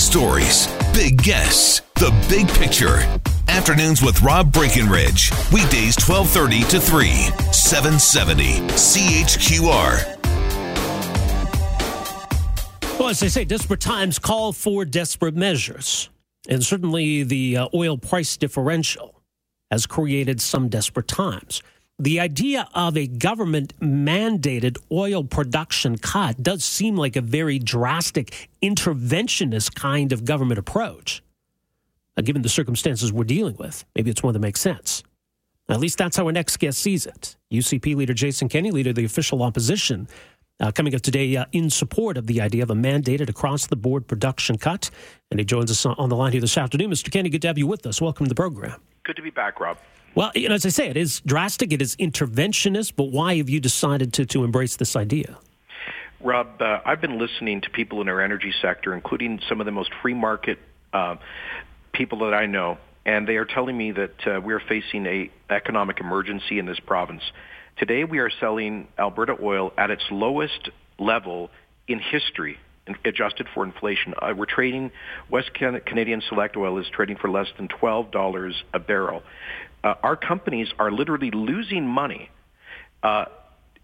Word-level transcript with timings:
stories, 0.00 0.66
big 0.94 1.22
guests, 1.22 1.82
the 1.96 2.10
big 2.28 2.48
picture. 2.48 2.98
Afternoons 3.48 4.02
with 4.02 4.22
Rob 4.22 4.52
Breckenridge. 4.52 5.30
Weekdays 5.52 5.96
1230 5.98 6.62
to 6.70 6.80
3, 6.80 7.08
770 7.52 8.60
CHQR. 8.70 10.16
Well, 12.98 13.08
as 13.08 13.20
they 13.20 13.28
say, 13.28 13.44
desperate 13.44 13.80
times 13.80 14.18
call 14.18 14.52
for 14.52 14.84
desperate 14.84 15.36
measures. 15.36 16.08
And 16.48 16.64
certainly 16.64 17.22
the 17.22 17.58
uh, 17.58 17.68
oil 17.74 17.98
price 17.98 18.36
differential 18.36 19.22
has 19.70 19.86
created 19.86 20.40
some 20.40 20.68
desperate 20.68 21.08
times. 21.08 21.62
The 22.00 22.18
idea 22.18 22.66
of 22.72 22.96
a 22.96 23.06
government 23.06 23.78
mandated 23.78 24.78
oil 24.90 25.22
production 25.22 25.98
cut 25.98 26.42
does 26.42 26.64
seem 26.64 26.96
like 26.96 27.14
a 27.14 27.20
very 27.20 27.58
drastic 27.58 28.48
interventionist 28.62 29.74
kind 29.74 30.10
of 30.10 30.24
government 30.24 30.58
approach. 30.58 31.22
Now, 32.16 32.22
given 32.22 32.40
the 32.40 32.48
circumstances 32.48 33.12
we're 33.12 33.24
dealing 33.24 33.56
with, 33.58 33.84
maybe 33.94 34.10
it's 34.10 34.22
one 34.22 34.32
that 34.32 34.40
makes 34.40 34.62
sense. 34.62 35.02
At 35.68 35.78
least 35.78 35.98
that's 35.98 36.16
how 36.16 36.24
our 36.24 36.32
next 36.32 36.56
guest 36.56 36.78
sees 36.78 37.04
it. 37.04 37.36
UCP 37.52 37.94
leader 37.94 38.14
Jason 38.14 38.48
Kenney, 38.48 38.70
leader 38.70 38.90
of 38.90 38.96
the 38.96 39.04
official 39.04 39.42
opposition, 39.42 40.08
uh, 40.58 40.72
coming 40.72 40.94
up 40.94 41.02
today 41.02 41.36
uh, 41.36 41.44
in 41.52 41.68
support 41.68 42.16
of 42.16 42.26
the 42.26 42.40
idea 42.40 42.62
of 42.62 42.70
a 42.70 42.74
mandated 42.74 43.28
across 43.28 43.66
the 43.66 43.76
board 43.76 44.08
production 44.08 44.56
cut. 44.56 44.88
And 45.30 45.38
he 45.38 45.44
joins 45.44 45.70
us 45.70 45.84
on 45.84 46.08
the 46.08 46.16
line 46.16 46.32
here 46.32 46.40
this 46.40 46.56
afternoon. 46.56 46.90
Mr. 46.90 47.10
Kenney, 47.10 47.28
good 47.28 47.42
to 47.42 47.48
have 47.48 47.58
you 47.58 47.66
with 47.66 47.86
us. 47.86 48.00
Welcome 48.00 48.24
to 48.24 48.30
the 48.30 48.34
program. 48.34 48.80
Good 49.04 49.16
to 49.16 49.22
be 49.22 49.28
back, 49.28 49.60
Rob. 49.60 49.76
Well, 50.14 50.32
you 50.34 50.48
know, 50.48 50.56
as 50.56 50.66
I 50.66 50.70
say, 50.70 50.88
it 50.88 50.96
is 50.96 51.20
drastic, 51.20 51.72
it 51.72 51.80
is 51.80 51.94
interventionist, 51.96 52.94
but 52.96 53.04
why 53.04 53.36
have 53.36 53.48
you 53.48 53.60
decided 53.60 54.12
to, 54.14 54.26
to 54.26 54.44
embrace 54.44 54.76
this 54.76 54.96
idea? 54.96 55.38
Rob, 56.20 56.60
uh, 56.60 56.80
I've 56.84 57.00
been 57.00 57.18
listening 57.18 57.60
to 57.62 57.70
people 57.70 58.00
in 58.00 58.08
our 58.08 58.20
energy 58.20 58.52
sector, 58.60 58.92
including 58.92 59.40
some 59.48 59.60
of 59.60 59.66
the 59.66 59.72
most 59.72 59.90
free 60.02 60.14
market 60.14 60.58
uh, 60.92 61.16
people 61.92 62.18
that 62.18 62.34
I 62.34 62.46
know, 62.46 62.78
and 63.06 63.26
they 63.26 63.36
are 63.36 63.44
telling 63.44 63.78
me 63.78 63.92
that 63.92 64.26
uh, 64.26 64.40
we 64.40 64.52
are 64.52 64.60
facing 64.60 65.06
a 65.06 65.30
economic 65.48 66.00
emergency 66.00 66.58
in 66.58 66.66
this 66.66 66.80
province. 66.80 67.22
Today, 67.78 68.04
we 68.04 68.18
are 68.18 68.30
selling 68.40 68.88
Alberta 68.98 69.36
oil 69.40 69.72
at 69.78 69.90
its 69.90 70.02
lowest 70.10 70.70
level 70.98 71.50
in 71.88 71.98
history, 71.98 72.58
adjusted 73.04 73.48
for 73.54 73.64
inflation. 73.64 74.14
Uh, 74.20 74.34
we're 74.36 74.46
trading 74.46 74.90
West 75.30 75.52
Canadian 75.54 76.22
Select 76.28 76.56
oil 76.56 76.78
is 76.78 76.86
trading 76.92 77.16
for 77.16 77.30
less 77.30 77.48
than 77.56 77.68
twelve 77.68 78.10
dollars 78.10 78.62
a 78.72 78.78
barrel 78.78 79.22
uh, 79.82 79.94
our 80.02 80.16
companies 80.16 80.68
are 80.78 80.90
literally 80.90 81.30
losing 81.30 81.86
money. 81.86 82.30
Uh, 83.02 83.26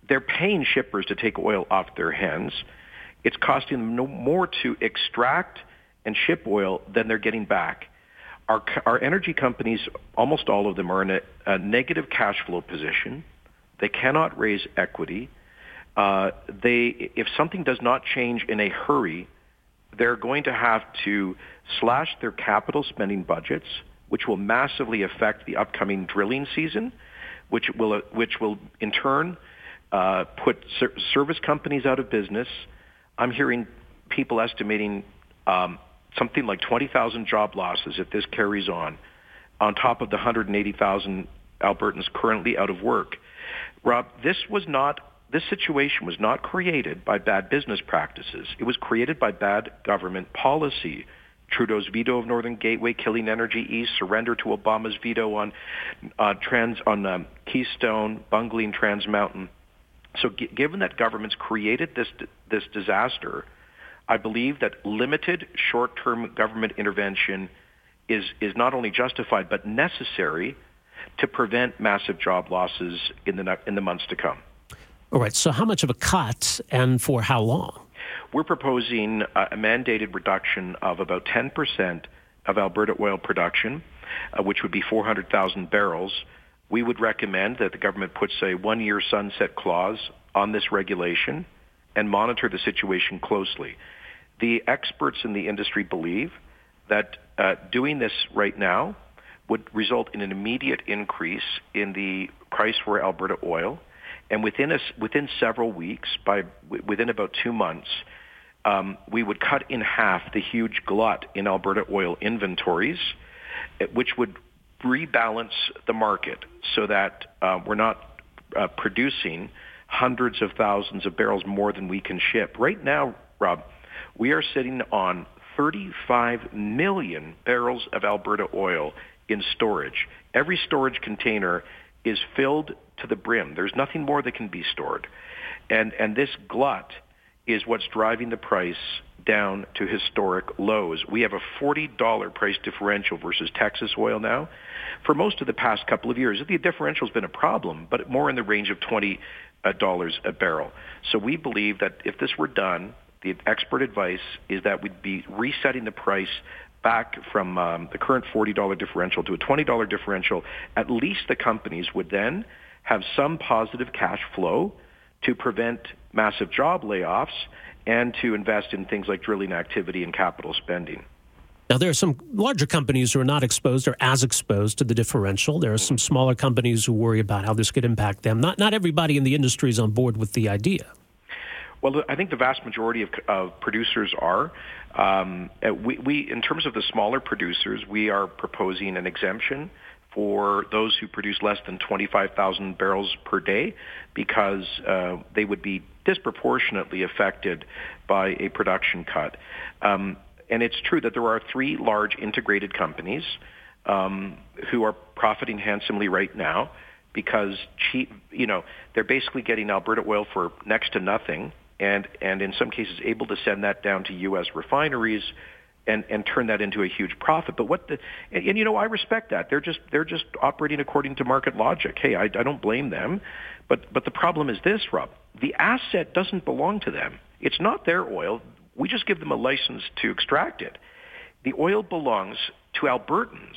they're 0.08 0.20
paying 0.20 0.64
shippers 0.64 1.06
to 1.06 1.14
take 1.14 1.38
oil 1.38 1.66
off 1.70 1.86
their 1.96 2.12
hands. 2.12 2.52
It's 3.24 3.36
costing 3.36 3.78
them 3.78 3.96
no 3.96 4.06
more 4.06 4.48
to 4.62 4.76
extract 4.80 5.58
and 6.04 6.16
ship 6.16 6.44
oil 6.46 6.82
than 6.92 7.08
they're 7.08 7.18
getting 7.18 7.44
back. 7.44 7.86
Our, 8.48 8.62
our 8.84 9.02
energy 9.02 9.34
companies, 9.34 9.80
almost 10.16 10.48
all 10.48 10.70
of 10.70 10.76
them, 10.76 10.92
are 10.92 11.02
in 11.02 11.10
a, 11.10 11.20
a 11.46 11.58
negative 11.58 12.08
cash 12.08 12.36
flow 12.46 12.60
position. 12.60 13.24
They 13.80 13.88
cannot 13.88 14.38
raise 14.38 14.66
equity. 14.76 15.28
Uh, 15.96 16.30
they, 16.62 17.10
if 17.16 17.26
something 17.36 17.64
does 17.64 17.78
not 17.80 18.02
change 18.04 18.44
in 18.48 18.60
a 18.60 18.68
hurry, 18.68 19.28
they're 19.96 20.16
going 20.16 20.44
to 20.44 20.52
have 20.52 20.82
to 21.04 21.36
slash 21.80 22.08
their 22.20 22.32
capital 22.32 22.84
spending 22.84 23.22
budgets 23.22 23.66
which 24.08 24.26
will 24.26 24.36
massively 24.36 25.02
affect 25.02 25.46
the 25.46 25.56
upcoming 25.56 26.06
drilling 26.06 26.46
season, 26.54 26.92
which 27.48 27.70
will, 27.76 28.00
which 28.12 28.40
will 28.40 28.58
in 28.80 28.90
turn 28.92 29.36
uh, 29.92 30.24
put 30.44 30.64
ser- 30.78 30.92
service 31.12 31.38
companies 31.44 31.86
out 31.86 31.98
of 31.98 32.10
business. 32.10 32.48
I'm 33.18 33.30
hearing 33.30 33.66
people 34.08 34.40
estimating 34.40 35.04
um, 35.46 35.78
something 36.18 36.46
like 36.46 36.60
20,000 36.60 37.26
job 37.26 37.56
losses 37.56 37.94
if 37.98 38.10
this 38.10 38.24
carries 38.26 38.68
on, 38.68 38.98
on 39.60 39.74
top 39.74 40.00
of 40.00 40.10
the 40.10 40.16
180,000 40.16 41.28
Albertans 41.60 42.04
currently 42.12 42.56
out 42.56 42.70
of 42.70 42.82
work. 42.82 43.16
Rob, 43.84 44.06
this 44.22 44.36
was 44.50 44.64
not 44.68 45.00
this 45.32 45.42
situation 45.50 46.06
was 46.06 46.16
not 46.20 46.42
created 46.42 47.04
by 47.04 47.18
bad 47.18 47.50
business 47.50 47.80
practices. 47.86 48.46
It 48.58 48.64
was 48.64 48.76
created 48.76 49.18
by 49.18 49.32
bad 49.32 49.70
government 49.84 50.32
policy. 50.32 51.06
Trudeau's 51.50 51.88
veto 51.92 52.18
of 52.18 52.26
Northern 52.26 52.56
Gateway, 52.56 52.92
killing 52.92 53.28
Energy 53.28 53.66
East, 53.68 53.92
surrender 53.98 54.34
to 54.36 54.44
Obama's 54.44 54.96
veto 55.02 55.34
on 55.34 55.52
uh, 56.18 56.34
trans 56.40 56.78
on 56.86 57.06
um, 57.06 57.26
Keystone, 57.44 58.24
bungling 58.30 58.72
Trans 58.72 59.06
Mountain. 59.06 59.48
So, 60.20 60.28
g- 60.28 60.48
given 60.54 60.80
that 60.80 60.96
governments 60.96 61.36
created 61.38 61.90
this 61.94 62.08
this 62.50 62.62
disaster, 62.72 63.44
I 64.08 64.16
believe 64.16 64.60
that 64.60 64.84
limited 64.84 65.46
short-term 65.70 66.34
government 66.34 66.74
intervention 66.78 67.48
is 68.08 68.24
is 68.40 68.54
not 68.56 68.74
only 68.74 68.90
justified 68.90 69.48
but 69.48 69.66
necessary 69.66 70.56
to 71.18 71.26
prevent 71.26 71.78
massive 71.80 72.18
job 72.18 72.50
losses 72.50 72.98
in 73.24 73.36
the 73.36 73.58
in 73.66 73.74
the 73.74 73.80
months 73.80 74.04
to 74.08 74.16
come. 74.16 74.38
All 75.12 75.20
right. 75.20 75.34
So, 75.34 75.52
how 75.52 75.64
much 75.64 75.84
of 75.84 75.90
a 75.90 75.94
cut, 75.94 76.60
and 76.70 77.00
for 77.00 77.22
how 77.22 77.40
long? 77.40 77.80
We're 78.32 78.44
proposing 78.44 79.22
a 79.34 79.56
mandated 79.56 80.14
reduction 80.14 80.76
of 80.82 80.98
about 81.00 81.24
10% 81.26 82.04
of 82.46 82.58
Alberta 82.58 82.94
oil 82.98 83.16
production, 83.16 83.82
uh, 84.32 84.42
which 84.42 84.62
would 84.62 84.72
be 84.72 84.82
400,000 84.82 85.70
barrels. 85.70 86.12
We 86.68 86.82
would 86.82 87.00
recommend 87.00 87.58
that 87.58 87.72
the 87.72 87.78
government 87.78 88.14
puts 88.14 88.34
a 88.42 88.54
one-year 88.54 89.00
sunset 89.00 89.54
clause 89.54 89.98
on 90.34 90.52
this 90.52 90.72
regulation 90.72 91.46
and 91.94 92.10
monitor 92.10 92.48
the 92.48 92.58
situation 92.58 93.20
closely. 93.20 93.76
The 94.40 94.62
experts 94.66 95.18
in 95.24 95.32
the 95.32 95.48
industry 95.48 95.84
believe 95.84 96.32
that 96.88 97.16
uh, 97.38 97.54
doing 97.70 98.00
this 98.00 98.12
right 98.34 98.56
now 98.58 98.96
would 99.48 99.62
result 99.72 100.10
in 100.14 100.20
an 100.20 100.32
immediate 100.32 100.82
increase 100.86 101.60
in 101.72 101.92
the 101.92 102.28
price 102.50 102.74
for 102.84 103.02
Alberta 103.02 103.36
oil, 103.44 103.78
and 104.30 104.42
within 104.42 104.72
a, 104.72 104.78
within 104.98 105.28
several 105.38 105.72
weeks, 105.72 106.08
by 106.24 106.44
within 106.68 107.08
about 107.08 107.34
two 107.42 107.52
months, 107.52 107.88
um, 108.64 108.98
we 109.10 109.22
would 109.22 109.40
cut 109.40 109.70
in 109.70 109.80
half 109.80 110.32
the 110.32 110.40
huge 110.40 110.82
glut 110.84 111.26
in 111.34 111.46
Alberta 111.46 111.84
oil 111.90 112.16
inventories, 112.20 112.98
eh, 113.80 113.86
which 113.92 114.16
would 114.18 114.36
rebalance 114.82 115.52
the 115.86 115.92
market 115.92 116.44
so 116.74 116.86
that 116.86 117.26
uh, 117.40 117.60
we're 117.64 117.76
not 117.76 118.20
uh, 118.56 118.66
producing 118.76 119.50
hundreds 119.86 120.42
of 120.42 120.50
thousands 120.58 121.06
of 121.06 121.16
barrels 121.16 121.44
more 121.46 121.72
than 121.72 121.88
we 121.88 122.00
can 122.00 122.20
ship. 122.32 122.56
Right 122.58 122.82
now, 122.82 123.14
Rob, 123.38 123.62
we 124.18 124.32
are 124.32 124.42
sitting 124.42 124.82
on 124.90 125.26
35 125.56 126.52
million 126.52 127.34
barrels 127.44 127.86
of 127.92 128.04
Alberta 128.04 128.46
oil 128.52 128.92
in 129.28 129.42
storage. 129.54 130.08
Every 130.34 130.58
storage 130.66 131.00
container 131.00 131.64
is 132.06 132.18
filled 132.36 132.72
to 132.98 133.06
the 133.06 133.16
brim. 133.16 133.54
There's 133.56 133.74
nothing 133.76 134.02
more 134.02 134.22
that 134.22 134.34
can 134.34 134.48
be 134.48 134.64
stored. 134.72 135.08
And, 135.68 135.92
and 135.94 136.14
this 136.14 136.30
glut 136.48 136.92
is 137.46 137.66
what's 137.66 137.86
driving 137.92 138.30
the 138.30 138.36
price 138.36 138.76
down 139.26 139.66
to 139.74 139.86
historic 139.86 140.58
lows. 140.58 141.04
We 141.10 141.22
have 141.22 141.32
a 141.32 141.40
$40 141.60 142.34
price 142.34 142.54
differential 142.62 143.18
versus 143.18 143.50
Texas 143.54 143.90
oil 143.98 144.20
now. 144.20 144.48
For 145.04 145.14
most 145.14 145.40
of 145.40 145.48
the 145.48 145.52
past 145.52 145.86
couple 145.88 146.12
of 146.12 146.16
years, 146.16 146.40
the 146.48 146.58
differential 146.58 147.08
has 147.08 147.12
been 147.12 147.24
a 147.24 147.28
problem, 147.28 147.88
but 147.90 148.08
more 148.08 148.30
in 148.30 148.36
the 148.36 148.44
range 148.44 148.70
of 148.70 148.78
$20 148.78 149.18
uh, 149.64 149.72
a 150.24 150.32
barrel. 150.32 150.70
So 151.10 151.18
we 151.18 151.36
believe 151.36 151.80
that 151.80 152.02
if 152.04 152.18
this 152.18 152.30
were 152.38 152.46
done, 152.46 152.94
the 153.22 153.34
expert 153.46 153.82
advice 153.82 154.20
is 154.48 154.62
that 154.62 154.82
we'd 154.82 155.02
be 155.02 155.24
resetting 155.28 155.84
the 155.84 155.92
price 155.92 156.28
back 156.86 157.16
from 157.32 157.58
um, 157.58 157.88
the 157.90 157.98
current 157.98 158.24
$40 158.32 158.78
differential 158.78 159.24
to 159.24 159.34
a 159.34 159.38
$20 159.38 159.90
differential. 159.90 160.44
At 160.76 160.88
least 160.88 161.22
the 161.26 161.34
companies 161.34 161.86
would 161.96 162.10
then 162.10 162.44
have 162.84 163.02
some 163.16 163.38
positive 163.38 163.88
cash 163.92 164.20
flow 164.36 164.72
to 165.22 165.34
prevent 165.34 165.80
massive 166.12 166.48
job 166.48 166.84
layoffs 166.84 167.34
and 167.88 168.14
to 168.22 168.34
invest 168.34 168.72
in 168.72 168.84
things 168.84 169.08
like 169.08 169.20
drilling 169.20 169.52
activity 169.52 170.04
and 170.04 170.14
capital 170.14 170.54
spending. 170.54 171.04
Now, 171.68 171.76
there 171.78 171.90
are 171.90 172.00
some 172.04 172.20
larger 172.32 172.66
companies 172.66 173.12
who 173.12 173.18
are 173.18 173.24
not 173.24 173.42
exposed 173.42 173.88
or 173.88 173.96
as 173.98 174.22
exposed 174.22 174.78
to 174.78 174.84
the 174.84 174.94
differential. 174.94 175.58
There 175.58 175.72
are 175.72 175.78
some 175.78 175.98
smaller 175.98 176.36
companies 176.36 176.84
who 176.84 176.92
worry 176.92 177.18
about 177.18 177.44
how 177.44 177.52
this 177.52 177.72
could 177.72 177.84
impact 177.84 178.22
them. 178.22 178.40
Not, 178.40 178.60
not 178.60 178.74
everybody 178.74 179.16
in 179.16 179.24
the 179.24 179.34
industry 179.34 179.70
is 179.70 179.80
on 179.80 179.90
board 179.90 180.16
with 180.16 180.34
the 180.34 180.48
idea. 180.48 180.86
Well, 181.82 182.02
I 182.08 182.16
think 182.16 182.30
the 182.30 182.36
vast 182.36 182.64
majority 182.64 183.02
of, 183.02 183.10
of 183.28 183.60
producers 183.60 184.12
are. 184.18 184.50
Um, 184.94 185.50
we, 185.84 185.98
we, 185.98 186.30
in 186.30 186.42
terms 186.42 186.66
of 186.66 186.74
the 186.74 186.82
smaller 186.90 187.20
producers, 187.20 187.82
we 187.88 188.08
are 188.10 188.26
proposing 188.26 188.96
an 188.96 189.06
exemption 189.06 189.70
for 190.14 190.64
those 190.72 190.96
who 190.98 191.06
produce 191.06 191.36
less 191.42 191.58
than 191.66 191.78
25,000 191.78 192.78
barrels 192.78 193.14
per 193.26 193.38
day 193.38 193.74
because 194.14 194.64
uh, 194.88 195.18
they 195.34 195.44
would 195.44 195.60
be 195.60 195.82
disproportionately 196.06 197.02
affected 197.02 197.66
by 198.08 198.28
a 198.40 198.48
production 198.48 199.04
cut. 199.04 199.36
Um, 199.82 200.16
and 200.48 200.62
it's 200.62 200.76
true 200.84 201.02
that 201.02 201.12
there 201.12 201.26
are 201.26 201.42
three 201.52 201.76
large 201.76 202.16
integrated 202.16 202.72
companies 202.72 203.24
um, 203.84 204.38
who 204.70 204.84
are 204.84 204.94
profiting 204.94 205.58
handsomely 205.58 206.08
right 206.08 206.34
now 206.34 206.70
because 207.12 207.54
cheap, 207.92 208.10
you 208.30 208.46
know, 208.46 208.64
they're 208.94 209.04
basically 209.04 209.42
getting 209.42 209.68
Alberta 209.68 210.02
oil 210.06 210.26
for 210.32 210.52
next 210.64 210.94
to 210.94 211.00
nothing 211.00 211.52
and, 211.78 212.08
and 212.20 212.42
in 212.42 212.52
some 212.58 212.70
cases 212.70 212.98
able 213.04 213.26
to 213.26 213.36
send 213.44 213.64
that 213.64 213.82
down 213.82 214.04
to 214.04 214.12
U.S. 214.12 214.46
refineries 214.54 215.22
and 215.86 216.04
and 216.10 216.26
turn 216.26 216.48
that 216.48 216.60
into 216.60 216.82
a 216.82 216.88
huge 216.88 217.18
profit. 217.18 217.56
But 217.56 217.68
what 217.68 217.88
the 217.88 217.98
and, 218.32 218.46
and 218.46 218.58
you 218.58 218.64
know 218.64 218.76
I 218.76 218.84
respect 218.84 219.30
that 219.30 219.48
they're 219.50 219.60
just 219.60 219.78
they're 219.92 220.04
just 220.04 220.24
operating 220.42 220.80
according 220.80 221.16
to 221.16 221.24
market 221.24 221.56
logic. 221.56 221.98
Hey, 222.00 222.14
I, 222.14 222.24
I 222.24 222.42
don't 222.42 222.60
blame 222.60 222.90
them, 222.90 223.20
but 223.68 223.92
but 223.92 224.04
the 224.04 224.10
problem 224.10 224.50
is 224.50 224.58
this, 224.64 224.92
Rob. 224.92 225.10
The 225.40 225.54
asset 225.54 226.14
doesn't 226.14 226.44
belong 226.44 226.80
to 226.80 226.90
them. 226.90 227.18
It's 227.40 227.60
not 227.60 227.84
their 227.84 228.02
oil. 228.02 228.40
We 228.74 228.88
just 228.88 229.06
give 229.06 229.20
them 229.20 229.30
a 229.30 229.36
license 229.36 229.82
to 230.02 230.10
extract 230.10 230.62
it. 230.62 230.78
The 231.44 231.52
oil 231.58 231.82
belongs 231.82 232.38
to 232.80 232.86
Albertans, 232.86 233.56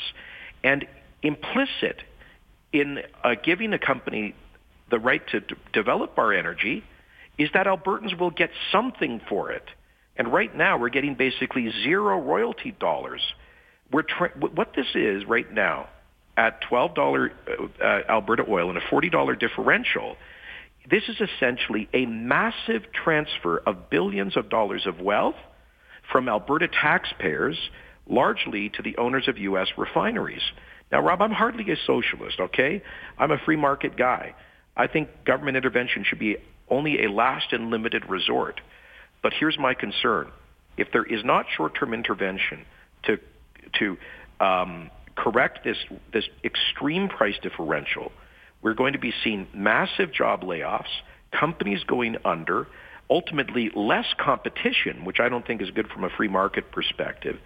and 0.64 0.86
implicit 1.24 2.04
in 2.72 3.00
uh, 3.24 3.36
giving 3.44 3.74
a 3.74 3.80
company 3.80 4.36
the 4.90 5.00
right 5.00 5.26
to 5.30 5.40
d- 5.40 5.56
develop 5.74 6.18
our 6.18 6.34
energy 6.34 6.84
is 7.40 7.50
that 7.54 7.66
Albertans 7.66 8.20
will 8.20 8.30
get 8.30 8.52
something 8.72 9.22
for 9.28 9.52
it. 9.52 9.64
And 10.18 10.32
right 10.32 10.54
now, 10.56 10.78
we're 10.78 10.90
getting 10.90 11.16
basically 11.16 11.72
zero 11.84 12.20
royalty 12.20 12.76
dollars. 12.78 13.22
We're 13.92 14.04
tra- 14.04 14.34
what 14.38 14.74
this 14.76 14.88
is 14.94 15.26
right 15.26 15.52
now 15.52 15.88
at 16.36 16.62
$12 16.70 17.30
uh, 17.48 17.84
uh, 17.84 18.02
Alberta 18.08 18.46
oil 18.48 18.70
and 18.70 18.78
a 18.78 18.82
$40 18.82 19.40
differential. 19.40 20.18
This 20.90 21.04
is 21.08 21.18
essentially 21.20 21.90
a 21.94 22.06
massive 22.06 22.84
transfer 22.94 23.58
of 23.66 23.90
billions 23.90 24.36
of 24.38 24.50
dollars 24.50 24.86
of 24.86 25.00
wealth 25.00 25.36
from 26.12 26.28
Alberta 26.28 26.68
taxpayers, 26.68 27.58
largely 28.08 28.70
to 28.70 28.82
the 28.82 28.98
owners 28.98 29.28
of 29.28 29.38
U.S. 29.38 29.68
refineries. 29.78 30.42
Now, 30.92 31.02
Rob, 31.02 31.22
I'm 31.22 31.32
hardly 31.32 31.72
a 31.72 31.76
socialist, 31.86 32.40
okay? 32.40 32.82
I'm 33.18 33.32
a 33.32 33.38
free 33.38 33.58
market 33.58 33.96
guy. 33.96 34.34
I 34.76 34.88
think 34.88 35.10
government 35.26 35.58
intervention 35.58 36.04
should 36.04 36.20
be 36.20 36.38
only 36.70 37.04
a 37.04 37.12
last 37.12 37.54
and 37.54 37.70
limited 37.70 38.10
resort. 38.10 38.62
But 39.22 39.34
here's 39.34 39.58
my 39.58 39.74
concern. 39.74 40.32
If 40.78 40.92
there 40.92 41.04
is 41.04 41.24
not 41.24 41.46
short-term 41.56 41.94
intervention 41.94 42.66
to, 43.04 43.20
to 43.80 43.98
um, 44.40 44.90
correct 45.16 45.64
this, 45.64 45.78
this 46.14 46.26
extreme 46.44 47.10
price 47.10 47.36
differential, 47.42 48.12
we're 48.62 48.74
going 48.74 48.94
to 48.94 49.00
be 49.00 49.14
seeing 49.24 49.48
massive 49.54 50.14
job 50.14 50.42
layoffs, 50.42 51.02
companies 51.32 51.84
going 51.84 52.18
under, 52.26 52.68
ultimately 53.10 53.72
less 53.76 54.06
competition, 54.18 55.04
which 55.04 55.20
I 55.20 55.30
don't 55.30 55.46
think 55.46 55.62
is 55.62 55.72
good 55.72 55.88
from 55.88 56.04
a 56.04 56.10
free 56.10 56.28
market 56.28 56.72
perspective, 56.72 57.38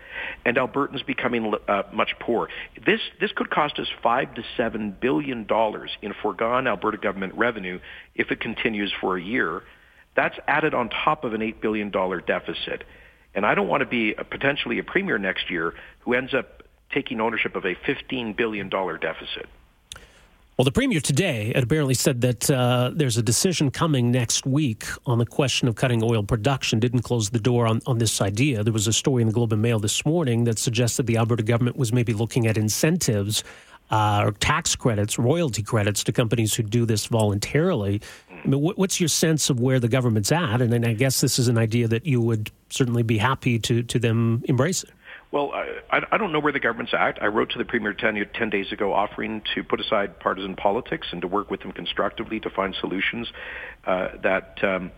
and 0.46 0.58
Albertans 0.58 1.06
becoming 1.06 1.54
uh, 1.68 1.84
much 1.94 2.14
poorer. 2.20 2.50
This 2.86 3.00
this 3.20 3.32
could 3.32 3.50
cost 3.50 3.80
us 3.80 3.88
five 4.02 4.34
to 4.36 4.44
seven 4.58 4.96
billion 5.00 5.46
dollars 5.46 5.92
in 6.02 6.14
foregone 6.22 6.68
Alberta 6.68 6.98
government 6.98 7.34
revenue 7.36 7.80
if 8.16 8.32
it 8.32 8.40
continues 8.40 8.92
for 9.00 9.18
a 9.18 9.22
year. 9.22 9.64
That's 10.16 10.38
added 10.48 10.74
on 10.74 10.90
top 10.90 11.24
of 11.24 11.34
an 11.34 11.42
$8 11.42 11.60
billion 11.62 11.90
deficit. 11.90 12.84
And 13.34 13.46
I 13.46 13.56
don't 13.56 13.68
want 13.68 13.82
to 13.82 13.88
be 13.88 14.14
a, 14.14 14.24
potentially 14.24 14.80
a 14.80 14.84
premier 14.84 15.18
next 15.18 15.50
year 15.50 15.74
who 16.02 16.14
ends 16.14 16.34
up 16.34 16.64
taking 16.94 17.20
ownership 17.20 17.56
of 17.56 17.66
a 17.66 17.76
$15 17.76 18.36
billion 18.38 18.70
deficit. 18.70 19.48
Well, 20.56 20.66
the 20.66 20.72
premier 20.72 21.00
today 21.00 21.52
had 21.56 21.64
apparently 21.64 21.96
said 21.96 22.22
that 22.22 22.52
uh, 22.52 22.92
there's 22.94 23.18
a 23.18 23.24
decision 23.24 23.72
coming 23.72 24.12
next 24.12 24.46
week 24.46 24.86
on 25.08 25.18
the 25.18 25.26
question 25.26 25.68
of 25.68 25.74
cutting 25.74 26.04
oil 26.04 26.22
production. 26.22 26.80
Didn't 26.80 27.02
close 27.02 27.32
the 27.32 27.40
door 27.40 27.66
on, 27.66 27.82
on 27.88 27.98
this 27.98 28.22
idea. 28.22 28.64
There 28.64 28.72
was 28.72 28.86
a 28.86 28.94
story 28.94 29.24
in 29.24 29.28
the 29.28 29.34
Globe 29.34 29.52
and 29.52 29.64
Mail 29.64 29.80
this 29.80 30.06
morning 30.06 30.44
that 30.44 30.60
suggested 30.60 31.08
the 31.08 31.18
Alberta 31.18 31.42
government 31.42 31.76
was 31.76 31.92
maybe 31.92 32.14
looking 32.14 32.46
at 32.46 32.56
incentives 32.56 33.44
uh, 33.90 34.22
or 34.26 34.32
tax 34.34 34.76
credits, 34.76 35.18
royalty 35.18 35.64
credits 35.64 36.04
to 36.04 36.12
companies 36.12 36.54
who 36.54 36.62
do 36.62 36.86
this 36.86 37.08
voluntarily. 37.08 38.00
I 38.30 38.48
mean, 38.48 38.62
what's 38.62 39.00
your 39.00 39.10
sense 39.10 39.50
of 39.50 39.60
where 39.60 39.80
the 39.80 39.88
government's 39.88 40.32
at? 40.32 40.62
And 40.62 40.72
then 40.72 40.86
I 40.86 40.94
guess 40.94 41.20
this 41.20 41.40
is 41.40 41.48
an 41.48 41.58
idea 41.58 41.88
that 41.88 42.06
you 42.06 42.22
would 42.22 42.52
certainly 42.70 43.02
be 43.02 43.18
happy 43.18 43.58
to, 43.58 43.82
to 43.82 43.98
them 43.98 44.44
embrace 44.48 44.84
it. 44.84 44.92
Well, 45.34 45.52
I, 45.52 46.02
I 46.12 46.18
don't 46.20 46.32
know 46.32 46.40
where 46.40 46.54
the 46.54 46.60
government's 46.60 46.94
at. 46.94 47.20
I 47.20 47.26
wrote 47.26 47.50
to 47.54 47.58
the 47.58 47.66
Premier 47.66 47.92
10, 47.92 48.24
10 48.36 48.50
days 48.52 48.72
ago 48.72 48.94
offering 48.94 49.42
to 49.56 49.64
put 49.64 49.80
aside 49.80 50.20
partisan 50.20 50.56
politics 50.56 51.08
and 51.12 51.22
to 51.24 51.28
work 51.28 51.50
with 51.50 51.62
them 51.62 51.72
constructively 51.72 52.40
to 52.42 52.52
find 52.52 52.76
solutions 52.80 53.28
uh, 53.88 54.10
that 54.22 54.60
um, 54.62 54.92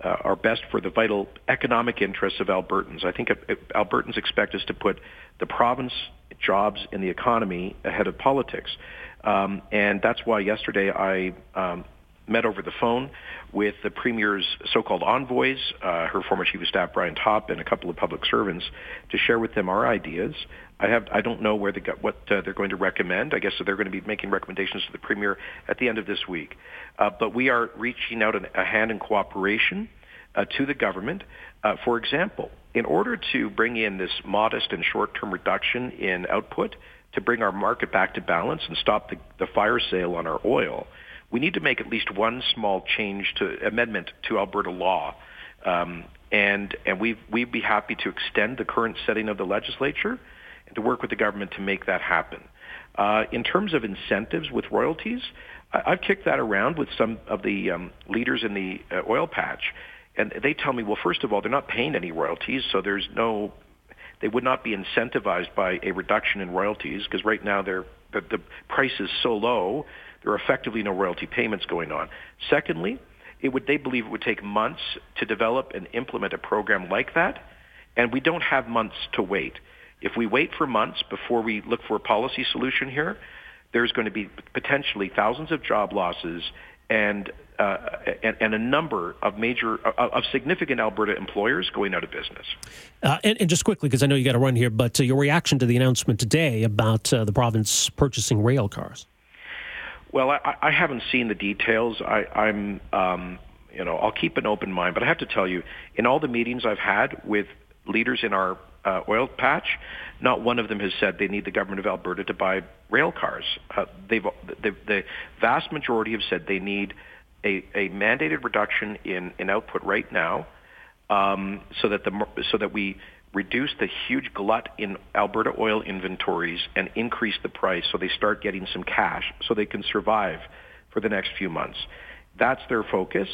uh, 0.00 0.14
are 0.22 0.36
best 0.36 0.62
for 0.70 0.80
the 0.80 0.90
vital 0.90 1.26
economic 1.48 2.02
interests 2.02 2.38
of 2.38 2.46
Albertans. 2.46 3.04
I 3.04 3.10
think 3.10 3.30
Albertans 3.74 4.16
expect 4.16 4.54
us 4.54 4.62
to 4.68 4.74
put 4.74 5.00
the 5.40 5.46
province, 5.46 5.92
jobs, 6.38 6.86
and 6.92 7.02
the 7.02 7.08
economy 7.08 7.74
ahead 7.84 8.06
of 8.06 8.16
politics. 8.16 8.70
Um, 9.24 9.60
and 9.72 10.00
that's 10.00 10.20
why 10.24 10.38
yesterday 10.38 10.92
I 10.92 11.34
um, 11.56 11.84
met 12.30 12.44
over 12.44 12.62
the 12.62 12.72
phone 12.80 13.10
with 13.52 13.74
the 13.82 13.90
Premier's 13.90 14.46
so-called 14.72 15.02
envoys, 15.02 15.58
uh, 15.82 16.06
her 16.06 16.22
former 16.22 16.44
Chief 16.44 16.60
of 16.60 16.68
Staff 16.68 16.90
Brian 16.94 17.14
Topp, 17.14 17.50
and 17.50 17.60
a 17.60 17.64
couple 17.64 17.90
of 17.90 17.96
public 17.96 18.24
servants 18.24 18.64
to 19.10 19.18
share 19.18 19.38
with 19.38 19.54
them 19.54 19.68
our 19.68 19.86
ideas. 19.86 20.34
I 20.78 20.88
have 20.88 21.08
I 21.12 21.20
don't 21.20 21.42
know 21.42 21.56
where 21.56 21.72
they 21.72 21.80
got 21.80 22.02
what 22.02 22.16
uh, 22.30 22.40
they're 22.42 22.54
going 22.54 22.70
to 22.70 22.76
recommend. 22.76 23.34
I 23.34 23.38
guess 23.38 23.52
they're 23.62 23.76
going 23.76 23.90
to 23.90 23.90
be 23.90 24.00
making 24.00 24.30
recommendations 24.30 24.84
to 24.86 24.92
the 24.92 24.98
Premier 24.98 25.36
at 25.68 25.78
the 25.78 25.88
end 25.88 25.98
of 25.98 26.06
this 26.06 26.26
week. 26.28 26.56
Uh, 26.98 27.10
but 27.18 27.34
we 27.34 27.50
are 27.50 27.70
reaching 27.76 28.22
out 28.22 28.34
a 28.34 28.64
hand 28.64 28.90
in 28.90 28.98
cooperation 28.98 29.88
uh, 30.34 30.44
to 30.56 30.64
the 30.64 30.74
government. 30.74 31.24
Uh, 31.62 31.76
for 31.84 31.98
example, 31.98 32.50
in 32.72 32.84
order 32.84 33.18
to 33.32 33.50
bring 33.50 33.76
in 33.76 33.98
this 33.98 34.10
modest 34.24 34.72
and 34.72 34.84
short-term 34.84 35.30
reduction 35.30 35.90
in 35.90 36.26
output 36.26 36.76
to 37.12 37.20
bring 37.20 37.42
our 37.42 37.52
market 37.52 37.92
back 37.92 38.14
to 38.14 38.20
balance 38.20 38.62
and 38.68 38.76
stop 38.76 39.10
the, 39.10 39.16
the 39.38 39.46
fire 39.46 39.80
sale 39.80 40.14
on 40.14 40.26
our 40.26 40.40
oil, 40.44 40.86
we 41.30 41.40
need 41.40 41.54
to 41.54 41.60
make 41.60 41.80
at 41.80 41.88
least 41.88 42.10
one 42.14 42.42
small 42.54 42.84
change 42.96 43.34
to 43.36 43.66
amendment 43.66 44.10
to 44.28 44.38
Alberta 44.38 44.70
law. 44.70 45.14
Um, 45.64 46.04
and 46.32 46.76
and 46.86 47.00
we 47.00 47.16
we'd 47.30 47.52
be 47.52 47.60
happy 47.60 47.96
to 47.96 48.08
extend 48.08 48.58
the 48.58 48.64
current 48.64 48.96
setting 49.06 49.28
of 49.28 49.36
the 49.36 49.44
legislature 49.44 50.18
and 50.66 50.74
to 50.74 50.80
work 50.80 51.02
with 51.02 51.10
the 51.10 51.16
government 51.16 51.52
to 51.52 51.60
make 51.60 51.86
that 51.86 52.00
happen. 52.00 52.40
Uh, 52.94 53.24
in 53.32 53.44
terms 53.44 53.74
of 53.74 53.84
incentives 53.84 54.50
with 54.50 54.64
royalties, 54.70 55.20
I, 55.72 55.90
have 55.90 56.00
kicked 56.00 56.24
that 56.24 56.38
around 56.38 56.78
with 56.78 56.88
some 56.96 57.18
of 57.26 57.42
the 57.42 57.72
um, 57.72 57.90
leaders 58.08 58.42
in 58.44 58.54
the 58.54 58.80
uh, 58.90 59.02
oil 59.08 59.26
patch, 59.26 59.72
and 60.16 60.32
they 60.42 60.54
tell 60.54 60.72
me, 60.72 60.82
well, 60.82 60.98
first 61.02 61.24
of 61.24 61.32
all, 61.32 61.40
they're 61.40 61.50
not 61.50 61.68
paying 61.68 61.94
any 61.94 62.12
royalties, 62.12 62.62
so 62.70 62.80
there's 62.80 63.08
no, 63.14 63.52
they 64.20 64.28
would 64.28 64.44
not 64.44 64.64
be 64.64 64.76
incentivized 64.76 65.54
by 65.54 65.78
a 65.82 65.92
reduction 65.92 66.40
in 66.40 66.50
royalties 66.50 67.02
because 67.04 67.24
right 67.24 67.44
now 67.44 67.62
they're 67.62 67.84
the, 68.12 68.20
the 68.22 68.40
price 68.68 68.98
is 68.98 69.08
so 69.22 69.36
low 69.36 69.86
there 70.22 70.32
are 70.32 70.36
effectively 70.36 70.82
no 70.82 70.92
royalty 70.92 71.26
payments 71.26 71.66
going 71.66 71.92
on. 71.92 72.08
Secondly, 72.48 72.98
it 73.40 73.48
would, 73.48 73.66
they 73.66 73.76
believe 73.76 74.06
it 74.06 74.10
would 74.10 74.22
take 74.22 74.42
months 74.42 74.80
to 75.18 75.24
develop 75.24 75.72
and 75.74 75.88
implement 75.92 76.32
a 76.32 76.38
program 76.38 76.88
like 76.88 77.14
that, 77.14 77.42
and 77.96 78.12
we 78.12 78.20
don't 78.20 78.42
have 78.42 78.68
months 78.68 78.96
to 79.14 79.22
wait. 79.22 79.54
If 80.02 80.12
we 80.16 80.26
wait 80.26 80.50
for 80.56 80.66
months 80.66 81.02
before 81.08 81.42
we 81.42 81.62
look 81.62 81.80
for 81.86 81.96
a 81.96 82.00
policy 82.00 82.46
solution 82.52 82.90
here, 82.90 83.16
there's 83.72 83.92
going 83.92 84.06
to 84.06 84.10
be 84.10 84.28
potentially 84.52 85.10
thousands 85.14 85.52
of 85.52 85.62
job 85.62 85.92
losses 85.92 86.42
and 86.88 87.30
uh, 87.58 87.76
and, 88.22 88.36
and, 88.40 88.54
a 88.54 88.58
number 88.58 89.14
of 89.20 89.36
major 89.36 89.86
uh, 89.86 90.08
of 90.08 90.24
significant 90.32 90.80
Alberta 90.80 91.14
employers 91.14 91.68
going 91.68 91.92
out 91.92 92.02
of 92.02 92.10
business. 92.10 92.46
Uh, 93.02 93.18
and, 93.22 93.38
and, 93.38 93.50
just 93.50 93.66
quickly, 93.66 93.90
because 93.90 94.02
I 94.02 94.06
know 94.06 94.14
you 94.14 94.24
got 94.24 94.32
to 94.32 94.38
run 94.38 94.56
here, 94.56 94.70
but 94.70 94.98
uh, 94.98 95.02
your 95.02 95.18
reaction 95.18 95.58
to 95.58 95.66
the 95.66 95.76
announcement 95.76 96.18
today 96.18 96.62
about 96.62 97.12
uh, 97.12 97.26
the 97.26 97.34
province 97.34 97.90
purchasing 97.90 98.42
rail 98.42 98.66
cars? 98.66 99.06
Well, 100.12 100.30
I, 100.30 100.56
I 100.60 100.70
haven't 100.70 101.02
seen 101.12 101.28
the 101.28 101.34
details. 101.34 102.00
I, 102.00 102.24
I'm, 102.34 102.80
um, 102.92 103.38
you 103.72 103.84
know, 103.84 103.96
I'll 103.96 104.12
keep 104.12 104.36
an 104.36 104.46
open 104.46 104.72
mind. 104.72 104.94
But 104.94 105.02
I 105.02 105.06
have 105.06 105.18
to 105.18 105.26
tell 105.26 105.46
you, 105.46 105.62
in 105.94 106.06
all 106.06 106.20
the 106.20 106.28
meetings 106.28 106.64
I've 106.66 106.78
had 106.78 107.22
with 107.24 107.46
leaders 107.86 108.20
in 108.22 108.32
our 108.32 108.58
uh, 108.84 109.02
oil 109.08 109.28
patch, 109.28 109.78
not 110.20 110.42
one 110.42 110.58
of 110.58 110.68
them 110.68 110.80
has 110.80 110.92
said 110.98 111.16
they 111.18 111.28
need 111.28 111.44
the 111.44 111.50
government 111.50 111.80
of 111.80 111.86
Alberta 111.86 112.24
to 112.24 112.34
buy 112.34 112.62
rail 112.90 113.12
cars. 113.12 113.44
Uh, 113.76 113.84
they've 114.08 114.24
the, 114.62 114.74
the 114.86 115.04
vast 115.40 115.70
majority 115.72 116.12
have 116.12 116.22
said 116.28 116.46
they 116.48 116.58
need 116.58 116.94
a, 117.44 117.64
a 117.74 117.88
mandated 117.90 118.42
reduction 118.44 118.98
in, 119.04 119.32
in 119.38 119.50
output 119.50 119.82
right 119.82 120.10
now, 120.12 120.46
um, 121.08 121.60
so 121.80 121.88
that 121.88 122.04
the 122.04 122.26
so 122.50 122.58
that 122.58 122.72
we 122.72 122.96
reduce 123.32 123.70
the 123.78 123.88
huge 124.08 124.32
glut 124.34 124.68
in 124.76 124.96
Alberta 125.14 125.52
oil 125.58 125.82
inventories 125.82 126.60
and 126.74 126.90
increase 126.94 127.36
the 127.42 127.48
price 127.48 127.84
so 127.90 127.98
they 127.98 128.08
start 128.08 128.42
getting 128.42 128.66
some 128.72 128.82
cash 128.82 129.32
so 129.46 129.54
they 129.54 129.66
can 129.66 129.84
survive 129.92 130.40
for 130.90 131.00
the 131.00 131.08
next 131.08 131.30
few 131.38 131.48
months. 131.48 131.78
That's 132.38 132.60
their 132.68 132.82
focus. 132.82 133.28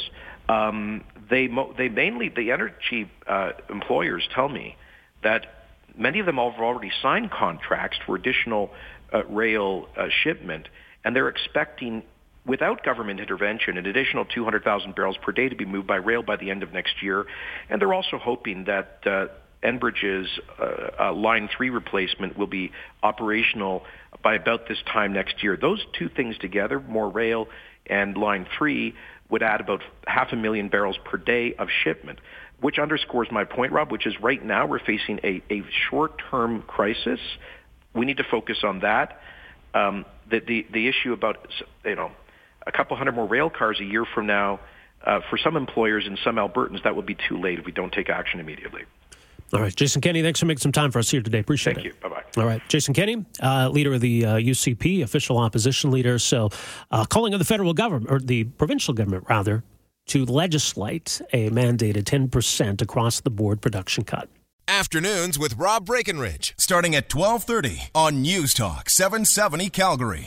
Um, 0.48 1.04
they, 1.30 1.48
mo- 1.48 1.74
they 1.76 1.88
mainly, 1.88 2.28
the 2.28 2.52
energy 2.52 3.10
uh, 3.26 3.52
employers 3.70 4.28
tell 4.34 4.48
me 4.48 4.76
that 5.22 5.46
many 5.96 6.20
of 6.20 6.26
them 6.26 6.36
have 6.36 6.60
already 6.60 6.92
signed 7.02 7.30
contracts 7.30 7.98
for 8.04 8.16
additional 8.16 8.70
uh, 9.12 9.24
rail 9.24 9.88
uh, 9.96 10.08
shipment, 10.22 10.68
and 11.04 11.16
they're 11.16 11.28
expecting 11.28 12.02
without 12.44 12.84
government 12.84 13.18
intervention, 13.18 13.76
an 13.76 13.86
additional 13.86 14.24
200,000 14.24 14.94
barrels 14.94 15.16
per 15.20 15.32
day 15.32 15.48
to 15.48 15.56
be 15.56 15.64
moved 15.64 15.86
by 15.86 15.96
rail 15.96 16.22
by 16.22 16.36
the 16.36 16.50
end 16.50 16.62
of 16.62 16.72
next 16.72 17.02
year. 17.02 17.26
And 17.68 17.80
they're 17.80 17.94
also 17.94 18.18
hoping 18.18 18.64
that 18.64 19.00
uh, 19.04 19.26
Enbridge's 19.62 20.28
uh, 20.60 20.90
uh, 21.08 21.12
Line 21.12 21.48
3 21.56 21.70
replacement 21.70 22.36
will 22.38 22.46
be 22.46 22.72
operational 23.02 23.84
by 24.22 24.34
about 24.34 24.68
this 24.68 24.78
time 24.92 25.12
next 25.12 25.42
year. 25.42 25.56
Those 25.56 25.84
two 25.98 26.08
things 26.08 26.36
together, 26.38 26.80
more 26.80 27.08
rail 27.08 27.48
and 27.86 28.16
Line 28.16 28.46
3, 28.58 28.94
would 29.28 29.42
add 29.42 29.60
about 29.60 29.82
half 30.06 30.32
a 30.32 30.36
million 30.36 30.68
barrels 30.68 30.96
per 31.04 31.18
day 31.18 31.54
of 31.54 31.68
shipment. 31.84 32.20
which 32.60 32.78
underscores 32.78 33.28
my 33.30 33.44
point, 33.44 33.70
Rob, 33.70 33.92
which 33.92 34.06
is 34.06 34.14
right 34.22 34.42
now 34.42 34.66
we're 34.66 34.78
facing 34.78 35.20
a, 35.22 35.42
a 35.50 35.62
short-term 35.90 36.62
crisis. 36.62 37.20
We 37.94 38.06
need 38.06 38.16
to 38.16 38.24
focus 38.24 38.58
on 38.64 38.80
that. 38.80 39.20
Um, 39.74 40.06
the, 40.30 40.40
the, 40.40 40.66
the 40.72 40.88
issue 40.88 41.12
about, 41.12 41.46
you 41.84 41.94
know, 41.94 42.12
a 42.66 42.72
couple 42.72 42.96
hundred 42.96 43.14
more 43.14 43.26
rail 43.26 43.50
cars 43.50 43.78
a 43.80 43.84
year 43.84 44.06
from 44.14 44.26
now, 44.26 44.60
uh, 45.04 45.20
for 45.28 45.36
some 45.36 45.56
employers 45.56 46.04
and 46.06 46.18
some 46.24 46.36
Albertans, 46.36 46.82
that 46.84 46.96
would 46.96 47.06
be 47.06 47.16
too 47.28 47.38
late 47.38 47.58
if 47.58 47.66
we 47.66 47.72
don't 47.72 47.92
take 47.92 48.08
action 48.08 48.40
immediately. 48.40 48.82
All 49.52 49.60
right, 49.60 49.74
Jason 49.74 50.00
Kenney, 50.00 50.22
thanks 50.22 50.40
for 50.40 50.46
making 50.46 50.60
some 50.60 50.72
time 50.72 50.90
for 50.90 50.98
us 50.98 51.08
here 51.08 51.22
today. 51.22 51.38
Appreciate 51.38 51.74
Thank 51.74 51.86
it. 51.86 51.94
Thank 52.00 52.04
you. 52.04 52.10
Bye 52.10 52.22
bye. 52.34 52.42
All 52.42 52.46
right, 52.46 52.62
Jason 52.68 52.94
Kenney, 52.94 53.24
uh, 53.42 53.68
leader 53.68 53.94
of 53.94 54.00
the 54.00 54.26
uh, 54.26 54.36
UCP, 54.36 55.02
official 55.02 55.38
opposition 55.38 55.90
leader. 55.90 56.18
So, 56.18 56.50
uh, 56.90 57.04
calling 57.04 57.32
on 57.32 57.38
the 57.38 57.44
federal 57.44 57.72
government, 57.72 58.10
or 58.10 58.18
the 58.18 58.44
provincial 58.44 58.92
government 58.92 59.24
rather, 59.28 59.62
to 60.06 60.24
legislate 60.24 61.20
a 61.32 61.50
mandated 61.50 62.04
10% 62.04 62.82
across 62.82 63.20
the 63.20 63.30
board 63.30 63.60
production 63.60 64.04
cut. 64.04 64.28
Afternoons 64.68 65.38
with 65.38 65.56
Rob 65.56 65.86
Breckenridge, 65.86 66.54
starting 66.58 66.96
at 66.96 67.12
1230 67.14 67.90
on 67.94 68.20
News 68.20 68.52
Talk 68.52 68.90
770 68.90 69.70
Calgary. 69.70 70.24